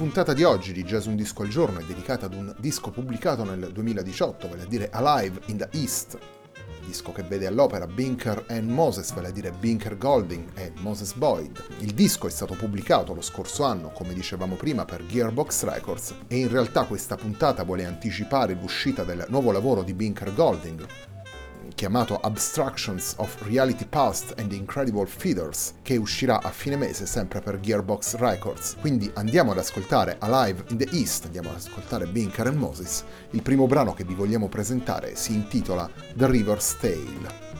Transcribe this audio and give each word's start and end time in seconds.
Puntata 0.00 0.32
di 0.32 0.44
oggi 0.44 0.72
di 0.72 0.82
Jazz 0.82 1.04
Un 1.04 1.14
Disco 1.14 1.42
al 1.42 1.48
Giorno 1.48 1.78
è 1.78 1.84
dedicata 1.84 2.24
ad 2.24 2.32
un 2.32 2.54
disco 2.58 2.90
pubblicato 2.90 3.44
nel 3.44 3.70
2018, 3.70 4.48
vale 4.48 4.62
a 4.62 4.64
dire 4.64 4.88
Alive 4.88 5.42
in 5.48 5.58
the 5.58 5.68
East, 5.72 6.18
disco 6.86 7.12
che 7.12 7.22
vede 7.22 7.46
all'opera 7.46 7.86
Binker 7.86 8.46
and 8.48 8.70
Moses, 8.70 9.12
vale 9.12 9.28
a 9.28 9.30
dire 9.30 9.52
Binker 9.52 9.98
Golding 9.98 10.52
e 10.54 10.72
Moses 10.80 11.12
Boyd. 11.12 11.62
Il 11.80 11.92
disco 11.92 12.26
è 12.26 12.30
stato 12.30 12.54
pubblicato 12.54 13.12
lo 13.12 13.20
scorso 13.20 13.62
anno, 13.64 13.90
come 13.90 14.14
dicevamo 14.14 14.54
prima, 14.54 14.86
per 14.86 15.04
Gearbox 15.04 15.64
Records. 15.64 16.14
E 16.28 16.38
in 16.38 16.48
realtà 16.48 16.84
questa 16.84 17.16
puntata 17.16 17.62
vuole 17.62 17.84
anticipare 17.84 18.56
l'uscita 18.58 19.04
del 19.04 19.26
nuovo 19.28 19.52
lavoro 19.52 19.82
di 19.82 19.92
Binker 19.92 20.32
Golding, 20.32 20.86
chiamato 21.80 22.18
Abstractions 22.20 23.14
of 23.16 23.34
Reality 23.46 23.86
Past 23.86 24.34
and 24.36 24.52
Incredible 24.52 25.06
Feeders, 25.06 25.76
che 25.80 25.96
uscirà 25.96 26.42
a 26.42 26.50
fine 26.50 26.76
mese 26.76 27.06
sempre 27.06 27.40
per 27.40 27.58
Gearbox 27.58 28.16
Records. 28.16 28.76
Quindi 28.78 29.10
andiamo 29.14 29.52
ad 29.52 29.56
ascoltare 29.56 30.16
Alive 30.18 30.64
in 30.68 30.76
the 30.76 30.88
East, 30.92 31.24
andiamo 31.24 31.48
ad 31.48 31.54
ascoltare 31.54 32.06
Binker 32.06 32.48
and 32.48 32.58
Moses. 32.58 33.02
Il 33.30 33.40
primo 33.40 33.66
brano 33.66 33.94
che 33.94 34.04
vi 34.04 34.12
vogliamo 34.12 34.48
presentare 34.48 35.16
si 35.16 35.32
intitola 35.32 35.88
The 36.14 36.26
River's 36.26 36.76
Tale. 36.78 37.59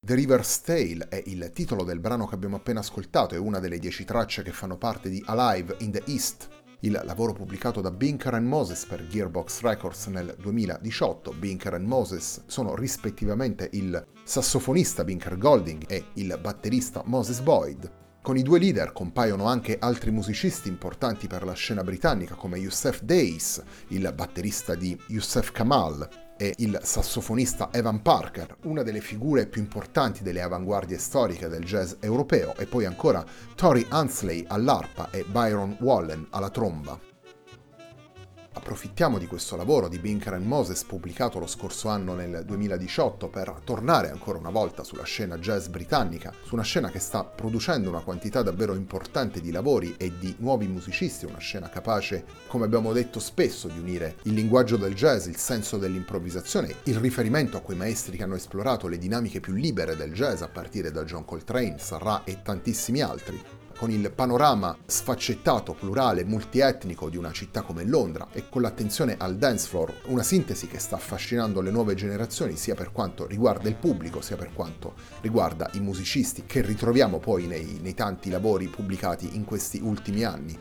The 0.00 0.14
River's 0.14 0.60
Tale 0.60 1.08
è 1.08 1.20
il 1.26 1.50
titolo 1.52 1.82
del 1.82 1.98
brano 1.98 2.26
che 2.26 2.34
abbiamo 2.36 2.56
appena 2.56 2.78
ascoltato, 2.78 3.34
è 3.34 3.38
una 3.38 3.58
delle 3.58 3.80
dieci 3.80 4.04
tracce 4.04 4.42
che 4.42 4.52
fanno 4.52 4.76
parte 4.76 5.08
di 5.08 5.20
Alive 5.26 5.76
in 5.80 5.90
the 5.90 6.02
East, 6.06 6.48
il 6.80 7.00
lavoro 7.04 7.32
pubblicato 7.32 7.80
da 7.80 7.90
Binker 7.90 8.38
Moses 8.40 8.86
per 8.86 9.06
Gearbox 9.08 9.62
Records 9.62 10.06
nel 10.06 10.36
2018. 10.38 11.32
Binker 11.32 11.78
Moses 11.80 12.44
sono 12.46 12.76
rispettivamente 12.76 13.68
il 13.72 14.06
sassofonista 14.26 15.04
Binker 15.04 15.38
Golding 15.38 15.84
e 15.86 16.06
il 16.14 16.36
batterista 16.40 17.02
Moses 17.06 17.38
Boyd. 17.40 17.90
Con 18.20 18.36
i 18.36 18.42
due 18.42 18.58
leader 18.58 18.92
compaiono 18.92 19.46
anche 19.46 19.76
altri 19.78 20.10
musicisti 20.10 20.68
importanti 20.68 21.28
per 21.28 21.44
la 21.44 21.52
scena 21.52 21.84
britannica 21.84 22.34
come 22.34 22.58
Youssef 22.58 23.02
Days, 23.02 23.62
il 23.88 24.12
batterista 24.12 24.74
di 24.74 24.98
Youssef 25.06 25.52
Kamal, 25.52 26.08
e 26.36 26.52
il 26.58 26.78
sassofonista 26.82 27.68
Evan 27.72 28.02
Parker, 28.02 28.56
una 28.64 28.82
delle 28.82 29.00
figure 29.00 29.46
più 29.46 29.62
importanti 29.62 30.24
delle 30.24 30.42
avanguardie 30.42 30.98
storiche 30.98 31.46
del 31.48 31.64
jazz 31.64 31.94
europeo, 32.00 32.56
e 32.56 32.66
poi 32.66 32.84
ancora 32.84 33.24
Tori 33.54 33.86
Ansley 33.90 34.44
all'arpa 34.48 35.08
e 35.12 35.24
Byron 35.24 35.76
Wallen 35.80 36.26
alla 36.30 36.50
tromba. 36.50 37.15
Approfittiamo 38.66 39.18
di 39.18 39.28
questo 39.28 39.54
lavoro 39.54 39.86
di 39.86 40.00
Binker 40.00 40.36
Moses 40.40 40.82
pubblicato 40.82 41.38
lo 41.38 41.46
scorso 41.46 41.88
anno 41.88 42.14
nel 42.14 42.42
2018 42.44 43.28
per 43.28 43.60
tornare 43.62 44.10
ancora 44.10 44.38
una 44.38 44.50
volta 44.50 44.82
sulla 44.82 45.04
scena 45.04 45.38
jazz 45.38 45.68
britannica, 45.68 46.34
su 46.42 46.54
una 46.54 46.64
scena 46.64 46.90
che 46.90 46.98
sta 46.98 47.22
producendo 47.22 47.90
una 47.90 48.00
quantità 48.00 48.42
davvero 48.42 48.74
importante 48.74 49.40
di 49.40 49.52
lavori 49.52 49.94
e 49.96 50.18
di 50.18 50.34
nuovi 50.40 50.66
musicisti, 50.66 51.26
una 51.26 51.38
scena 51.38 51.68
capace, 51.68 52.24
come 52.48 52.64
abbiamo 52.64 52.92
detto 52.92 53.20
spesso, 53.20 53.68
di 53.68 53.78
unire 53.78 54.16
il 54.22 54.34
linguaggio 54.34 54.76
del 54.76 54.96
jazz, 54.96 55.26
il 55.26 55.36
senso 55.36 55.78
dell'improvvisazione, 55.78 56.74
il 56.86 56.96
riferimento 56.96 57.56
a 57.56 57.60
quei 57.60 57.76
maestri 57.76 58.16
che 58.16 58.24
hanno 58.24 58.34
esplorato 58.34 58.88
le 58.88 58.98
dinamiche 58.98 59.38
più 59.38 59.52
libere 59.52 59.94
del 59.94 60.12
jazz 60.12 60.42
a 60.42 60.48
partire 60.48 60.90
da 60.90 61.04
John 61.04 61.24
Coltrane, 61.24 61.78
Sarra 61.78 62.24
e 62.24 62.42
tantissimi 62.42 63.00
altri 63.00 63.40
con 63.76 63.90
il 63.90 64.10
panorama 64.10 64.76
sfaccettato, 64.84 65.74
plurale, 65.74 66.24
multietnico 66.24 67.08
di 67.08 67.16
una 67.16 67.30
città 67.30 67.62
come 67.62 67.84
Londra 67.84 68.28
e 68.32 68.48
con 68.48 68.62
l'attenzione 68.62 69.16
al 69.18 69.36
dance 69.36 69.68
floor, 69.68 69.92
una 70.06 70.22
sintesi 70.22 70.66
che 70.66 70.78
sta 70.78 70.96
affascinando 70.96 71.60
le 71.60 71.70
nuove 71.70 71.94
generazioni 71.94 72.56
sia 72.56 72.74
per 72.74 72.90
quanto 72.90 73.26
riguarda 73.26 73.68
il 73.68 73.76
pubblico 73.76 74.20
sia 74.20 74.36
per 74.36 74.52
quanto 74.52 74.94
riguarda 75.20 75.70
i 75.74 75.80
musicisti 75.80 76.44
che 76.46 76.62
ritroviamo 76.62 77.18
poi 77.18 77.46
nei, 77.46 77.78
nei 77.82 77.94
tanti 77.94 78.30
lavori 78.30 78.68
pubblicati 78.68 79.36
in 79.36 79.44
questi 79.44 79.80
ultimi 79.82 80.24
anni. 80.24 80.58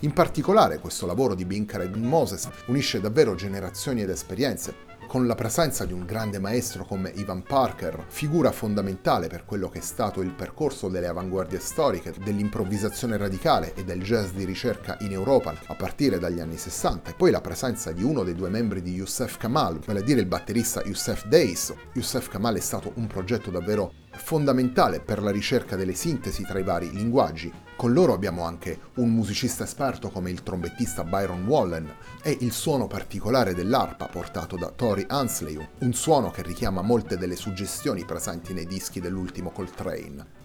In 0.00 0.12
particolare 0.12 0.80
questo 0.80 1.06
lavoro 1.06 1.34
di 1.34 1.46
Binker 1.46 1.80
e 1.80 1.96
Moses 1.96 2.46
unisce 2.66 3.00
davvero 3.00 3.34
generazioni 3.34 4.02
ed 4.02 4.10
esperienze, 4.10 4.74
con 5.06 5.26
la 5.26 5.34
presenza 5.34 5.84
di 5.84 5.92
un 5.92 6.04
grande 6.04 6.38
maestro 6.38 6.84
come 6.84 7.12
Ivan 7.16 7.42
Parker, 7.42 8.04
figura 8.08 8.52
fondamentale 8.52 9.28
per 9.28 9.44
quello 9.44 9.68
che 9.68 9.78
è 9.78 9.82
stato 9.82 10.20
il 10.20 10.32
percorso 10.32 10.88
delle 10.88 11.06
avanguardie 11.06 11.58
storiche, 11.58 12.14
dell'improvvisazione 12.22 13.16
radicale 13.16 13.74
e 13.74 13.84
del 13.84 14.02
jazz 14.02 14.30
di 14.30 14.44
ricerca 14.44 14.96
in 15.00 15.12
Europa 15.12 15.54
a 15.66 15.74
partire 15.74 16.18
dagli 16.18 16.40
anni 16.40 16.56
60, 16.56 17.10
e 17.10 17.14
poi 17.14 17.30
la 17.30 17.40
presenza 17.40 17.92
di 17.92 18.02
uno 18.02 18.24
dei 18.24 18.34
due 18.34 18.48
membri 18.48 18.82
di 18.82 18.92
Youssef 18.92 19.36
Kamal, 19.36 19.78
vale 19.80 20.00
a 20.00 20.02
dire 20.02 20.20
il 20.20 20.26
batterista 20.26 20.82
Youssef 20.84 21.26
Days. 21.26 21.74
Youssef 21.92 22.28
Kamal 22.28 22.56
è 22.56 22.60
stato 22.60 22.92
un 22.96 23.06
progetto 23.06 23.50
davvero 23.50 23.92
fondamentale 24.16 25.00
per 25.00 25.22
la 25.22 25.30
ricerca 25.30 25.76
delle 25.76 25.94
sintesi 25.94 26.44
tra 26.44 26.58
i 26.58 26.62
vari 26.62 26.90
linguaggi. 26.92 27.52
Con 27.76 27.92
loro 27.92 28.12
abbiamo 28.12 28.44
anche 28.44 28.78
un 28.94 29.10
musicista 29.10 29.64
esperto 29.64 30.10
come 30.10 30.30
il 30.30 30.42
trombettista 30.42 31.04
Byron 31.04 31.44
Wallen 31.46 31.92
e 32.22 32.36
il 32.40 32.52
suono 32.52 32.86
particolare 32.86 33.54
dell'arpa 33.54 34.06
portato 34.06 34.56
da 34.56 34.70
Tori 34.74 35.04
Ansley, 35.08 35.58
un 35.80 35.92
suono 35.92 36.30
che 36.30 36.42
richiama 36.42 36.82
molte 36.82 37.16
delle 37.16 37.36
suggestioni 37.36 38.04
presenti 38.04 38.52
nei 38.52 38.66
dischi 38.66 39.00
dell'ultimo 39.00 39.50
Coltrane. 39.50 40.42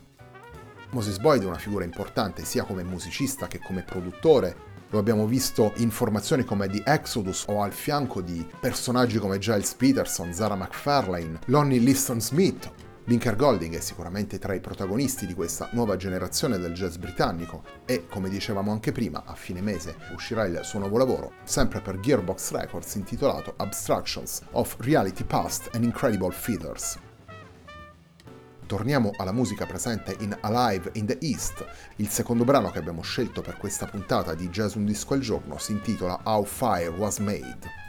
Moses 0.92 1.20
Boyd 1.20 1.44
è 1.44 1.46
una 1.46 1.58
figura 1.58 1.84
importante 1.84 2.44
sia 2.44 2.64
come 2.64 2.84
musicista 2.84 3.48
che 3.48 3.60
come 3.60 3.84
produttore, 3.84 4.68
lo 4.90 4.98
abbiamo 4.98 5.28
visto 5.28 5.74
in 5.78 5.92
formazioni 5.92 6.44
come 6.44 6.68
The 6.68 6.82
Exodus 6.84 7.46
o 7.48 7.62
al 7.62 7.74
fianco 7.74 8.22
di 8.22 8.44
personaggi 8.60 9.20
come 9.20 9.38
Giles 9.38 9.76
Peterson, 9.76 10.34
Zara 10.34 10.56
McFarlane, 10.56 11.42
Lonnie 11.46 11.78
Liston 11.78 12.20
Smith 12.20 12.72
Binker 13.10 13.36
Golding 13.36 13.76
è 13.76 13.80
sicuramente 13.80 14.38
tra 14.38 14.54
i 14.54 14.60
protagonisti 14.60 15.26
di 15.26 15.34
questa 15.34 15.70
nuova 15.72 15.96
generazione 15.96 16.60
del 16.60 16.74
jazz 16.74 16.98
britannico 16.98 17.64
e, 17.84 18.06
come 18.06 18.30
dicevamo 18.30 18.72
anche 18.72 18.92
prima, 18.92 19.24
a 19.26 19.34
fine 19.34 19.62
mese 19.62 19.96
uscirà 20.14 20.46
il 20.46 20.60
suo 20.62 20.78
nuovo 20.78 21.00
lavoro, 21.00 21.32
sempre 21.44 21.82
per 21.82 22.00
Gearbox 22.00 22.52
Records, 22.52 22.94
intitolato 22.94 23.56
Abstractions 23.58 24.42
of 24.52 24.76
Reality 24.82 25.24
Past 25.24 25.70
and 25.74 25.86
Incredible 25.86 26.32
Feathers. 26.32 27.00
Torniamo 28.68 29.10
alla 29.18 29.34
musica 29.34 29.66
presente 29.66 30.16
in 30.20 30.38
Alive 30.42 30.92
in 30.94 31.08
the 31.08 31.18
East. 31.20 31.66
Il 31.96 32.10
secondo 32.10 32.44
brano 32.44 32.70
che 32.70 32.78
abbiamo 32.78 33.02
scelto 33.02 33.42
per 33.42 33.58
questa 33.58 33.88
puntata 33.88 34.36
di 34.36 34.50
Jazz 34.50 34.76
Un 34.76 34.86
Disco 34.86 35.16
al 35.16 35.22
Giorno 35.22 35.58
si 35.58 35.72
intitola 35.72 36.20
How 36.26 36.46
Fire 36.46 36.90
Was 36.90 37.18
Made. 37.18 37.89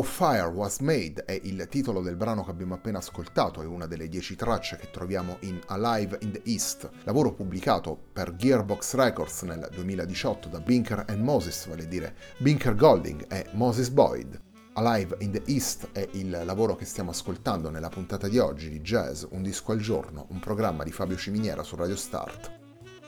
How 0.00 0.06
Fire 0.06 0.46
Was 0.46 0.78
Made 0.78 1.24
è 1.26 1.38
il 1.42 1.66
titolo 1.68 2.00
del 2.00 2.16
brano 2.16 2.42
che 2.42 2.50
abbiamo 2.50 2.72
appena 2.72 2.96
ascoltato, 2.96 3.60
è 3.60 3.66
una 3.66 3.84
delle 3.84 4.08
dieci 4.08 4.34
tracce 4.34 4.78
che 4.78 4.90
troviamo 4.90 5.36
in 5.40 5.60
Alive 5.66 6.16
in 6.22 6.32
the 6.32 6.40
East, 6.44 6.88
lavoro 7.04 7.34
pubblicato 7.34 8.00
per 8.10 8.34
Gearbox 8.34 8.94
Records 8.94 9.42
nel 9.42 9.68
2018 9.70 10.48
da 10.48 10.60
Binker 10.60 11.04
and 11.06 11.20
Moses, 11.20 11.66
vale 11.66 11.82
a 11.82 11.86
dire 11.86 12.14
Binker 12.38 12.74
Golding 12.76 13.30
e 13.30 13.48
Moses 13.52 13.90
Boyd. 13.90 14.40
Alive 14.72 15.16
in 15.18 15.32
the 15.32 15.42
East 15.44 15.90
è 15.92 16.08
il 16.12 16.30
lavoro 16.46 16.76
che 16.76 16.86
stiamo 16.86 17.10
ascoltando 17.10 17.68
nella 17.68 17.90
puntata 17.90 18.26
di 18.26 18.38
oggi 18.38 18.70
di 18.70 18.80
Jazz, 18.80 19.24
un 19.28 19.42
disco 19.42 19.72
al 19.72 19.80
giorno, 19.80 20.28
un 20.30 20.40
programma 20.40 20.82
di 20.82 20.92
Fabio 20.92 21.18
Ciminiera 21.18 21.62
su 21.62 21.76
Radio 21.76 21.96
Start. 21.96 22.58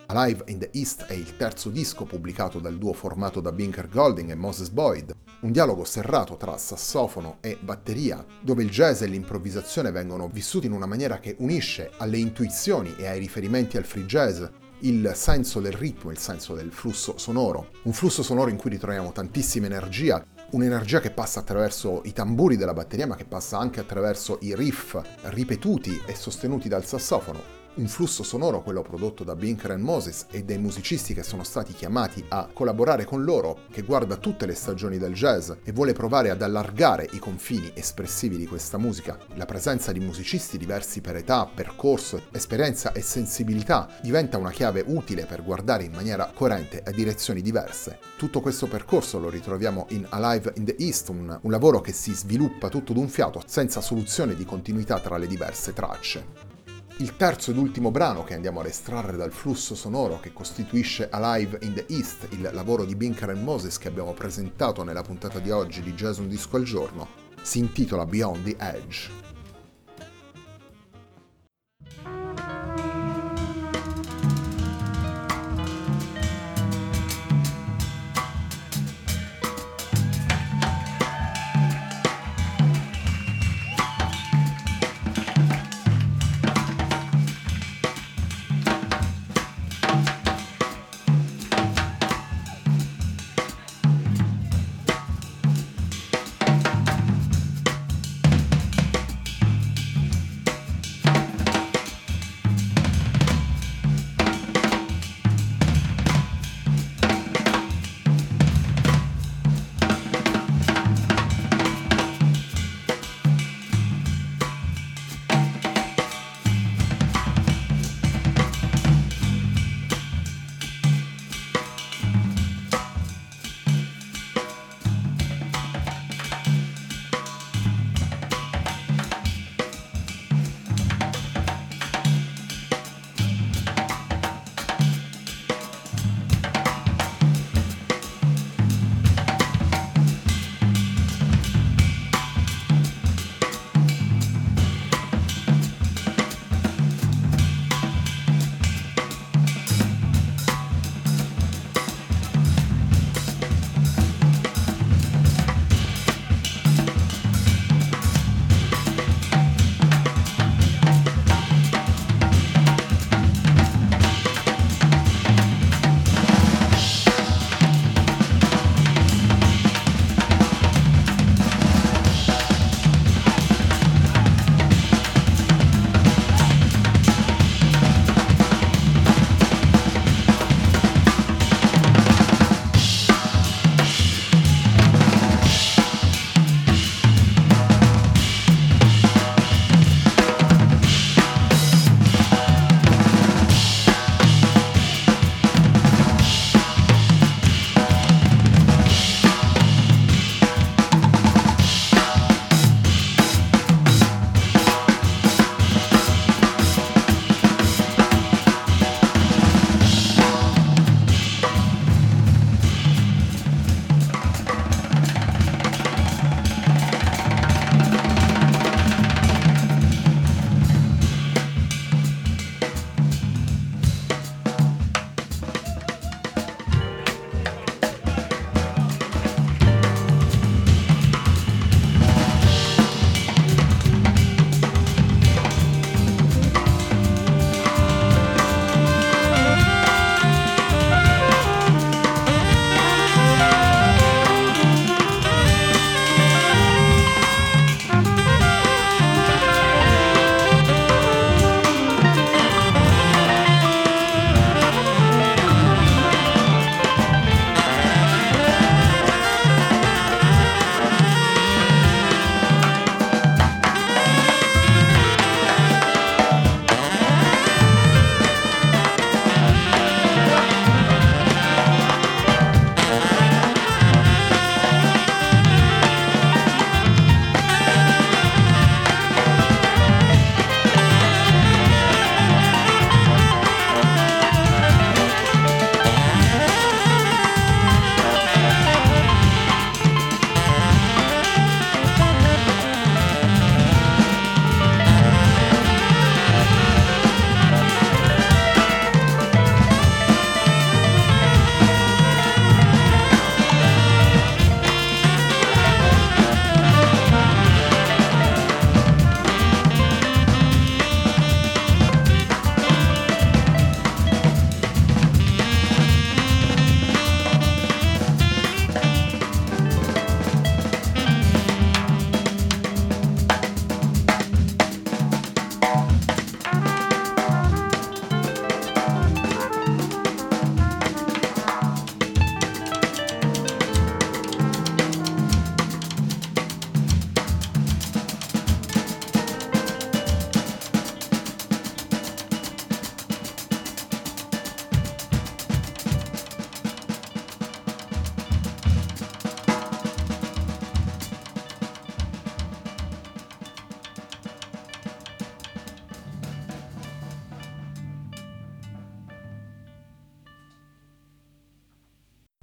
Alive 0.08 0.44
in 0.49 0.58
the 0.58 0.68
East 0.75 1.04
è 1.06 1.14
il 1.14 1.38
terzo 1.38 1.70
disco 1.70 2.04
pubblicato 2.04 2.58
dal 2.58 2.76
duo 2.76 2.92
formato 2.92 3.40
da 3.40 3.50
Binker 3.50 3.88
Golding 3.88 4.28
e 4.28 4.34
Moses 4.34 4.68
Boyd, 4.68 5.16
un 5.42 5.52
dialogo 5.52 5.84
serrato 5.84 6.37
tra 6.37 6.56
sassofono 6.56 7.38
e 7.40 7.58
batteria, 7.61 8.25
dove 8.40 8.62
il 8.62 8.70
jazz 8.70 9.02
e 9.02 9.06
l'improvvisazione 9.06 9.90
vengono 9.90 10.28
vissuti 10.28 10.66
in 10.66 10.72
una 10.72 10.87
maniera 10.87 11.18
che 11.18 11.37
unisce 11.38 11.90
alle 11.99 12.18
intuizioni 12.18 12.94
e 12.96 13.06
ai 13.06 13.18
riferimenti 13.18 13.76
al 13.76 13.84
free 13.84 14.04
jazz 14.04 14.42
il 14.80 15.12
senso 15.14 15.61
del 15.61 15.72
ritmo, 15.72 16.11
il 16.11 16.18
senso 16.18 16.54
del 16.54 16.72
flusso 16.72 17.16
sonoro. 17.18 17.68
Un 17.82 17.92
flusso 17.92 18.22
sonoro 18.22 18.50
in 18.50 18.56
cui 18.56 18.70
ritroviamo 18.70 19.12
tantissima 19.12 19.66
energia, 19.66 20.25
un'energia 20.50 21.00
che 21.00 21.11
passa 21.11 21.40
attraverso 21.40 22.02
i 22.04 22.12
tamburi 22.12 22.56
della 22.56 22.75
batteria, 22.75 23.06
ma 23.06 23.16
che 23.16 23.25
passa 23.25 23.58
anche 23.58 23.80
attraverso 23.80 24.38
i 24.42 24.54
riff 24.54 25.00
ripetuti 25.22 26.02
e 26.06 26.14
sostenuti 26.14 26.68
dal 26.68 26.84
sassofono 26.84 27.62
un 27.75 27.88
flusso 27.88 28.23
sonoro, 28.23 28.62
quello 28.62 28.83
prodotto 28.83 29.25
da 29.25 29.35
Binker 29.35 29.71
and 29.71 29.83
Moses 29.83 30.26
e 30.31 30.45
dai 30.45 30.59
musicisti 30.59 31.14
che 31.14 31.23
sono 31.23 31.43
stati 31.43 31.73
chiamati 31.73 32.23
a 32.29 32.49
collaborare 32.52 33.05
con 33.05 33.25
loro, 33.25 33.61
che 33.71 33.83
guarda 33.83 34.17
tutte 34.17 34.45
le 34.45 34.55
stagioni 34.55 34.99
del 34.99 35.14
jazz 35.14 35.50
e 35.64 35.73
vuole 35.73 35.93
provare 35.93 36.31
ad 36.31 36.43
allargare 36.43 37.09
i 37.12 37.19
confini 37.19 37.71
espressivi 37.75 38.37
di 38.37 38.47
questa 38.47 38.76
musica. 38.76 39.19
La 39.35 39.47
presenza 39.47 39.93
di 39.93 40.00
musicisti 40.00 40.59
diversi 40.59 41.00
per 41.00 41.17
età, 41.17 41.47
percorso, 41.47 42.23
esperienza 42.33 42.93
e 42.93 43.00
sensibilità 43.00 43.88
diventa 44.02 44.37
una 44.37 44.50
chiave 44.50 44.85
utile 44.87 45.25
per 45.25 45.43
guardare 45.43 45.85
in 45.85 45.93
maniera 45.93 46.31
coerente 46.35 46.83
a 46.85 46.91
direzioni 46.91 47.41
diverse. 47.41 47.99
Tutto 48.17 48.41
questo 48.41 48.67
percorso 48.67 49.19
lo 49.19 49.31
ritroviamo 49.31 49.87
in 49.91 50.07
Alive 50.11 50.52
in 50.57 50.64
the 50.64 50.76
East, 50.79 51.09
un, 51.09 51.38
un 51.41 51.50
lavoro 51.50 51.81
che 51.81 51.93
si 51.93 52.12
sviluppa 52.12 52.69
tutto 52.69 52.93
d'un 52.93 53.09
fiato 53.09 53.43
senza 53.47 53.81
soluzione 53.81 54.35
di 54.35 54.45
continuità 54.45 55.00
tra 55.00 55.17
le 55.17 55.26
diverse 55.26 55.73
tracce. 55.73 56.51
Il 56.99 57.16
terzo 57.16 57.50
ed 57.50 57.56
ultimo 57.56 57.90
brano 57.90 58.22
che 58.22 58.34
andiamo 58.34 58.61
ad 58.61 58.66
estrarre 58.66 59.16
dal 59.16 59.32
flusso 59.32 59.75
sonoro 59.75 60.20
che 60.20 60.32
costituisce 60.32 61.08
Alive 61.11 61.58
in 61.62 61.75
the 61.75 61.87
East, 61.88 62.28
il 62.30 62.49
lavoro 62.52 62.84
di 62.84 62.94
Binker 62.94 63.30
and 63.30 63.42
Moses 63.42 63.78
che 63.78 63.88
abbiamo 63.88 64.12
presentato 64.12 64.84
nella 64.84 65.02
puntata 65.02 65.38
di 65.38 65.50
oggi 65.50 65.80
di 65.82 65.94
Jazz 65.94 66.18
Un 66.18 66.28
Disco 66.28 66.56
al 66.56 66.64
Giorno, 66.64 67.08
si 67.40 67.58
intitola 67.58 68.04
Beyond 68.04 68.44
the 68.44 68.56
Edge. 68.58 69.22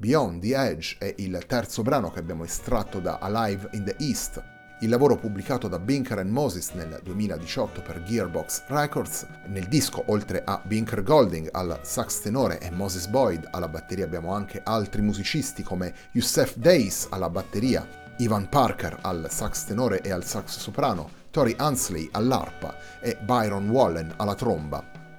Beyond 0.10 0.42
the 0.42 0.56
Edge 0.56 0.96
è 0.98 1.14
il 1.18 1.38
terzo 1.46 1.84
brano 1.84 2.10
che 2.10 2.18
abbiamo 2.18 2.44
estratto 2.44 3.00
da 3.00 3.20
Alive 3.20 3.70
in 3.74 3.84
the 3.84 3.96
East, 4.00 4.42
il 4.80 4.90
lavoro 4.90 5.16
pubblicato 5.16 5.68
da 5.68 5.78
Binker 5.78 6.26
Moses 6.26 6.72
nel 6.72 7.00
2018 7.04 7.84
per 7.84 8.02
Gearbox 8.02 8.64
Records. 8.70 9.28
Nel 9.50 9.68
disco, 9.68 10.02
oltre 10.08 10.42
a 10.44 10.60
Binker 10.66 11.04
Golding 11.04 11.50
al 11.52 11.82
sax 11.84 12.22
tenore 12.22 12.60
e 12.60 12.72
Moses 12.72 13.06
Boyd 13.06 13.50
alla 13.52 13.68
batteria, 13.68 14.06
abbiamo 14.06 14.34
anche 14.34 14.62
altri 14.64 15.04
musicisti 15.04 15.62
come 15.62 15.94
Youssef 16.14 16.56
Days 16.56 17.06
alla 17.12 17.30
batteria, 17.30 17.88
Ivan 18.18 18.50
Parker 18.50 18.98
al 19.02 19.28
sax 19.30 19.66
tenore 19.66 20.02
e 20.02 20.10
al 20.10 20.26
sax 20.26 20.58
soprano, 20.58 21.08
Tori 21.30 21.54
Ansley 21.56 22.10
all'arpa 22.14 22.76
e 23.00 23.16
Byron 23.22 23.70
Wallen 23.70 24.12
alla 24.18 24.34
tromba. 24.34 24.99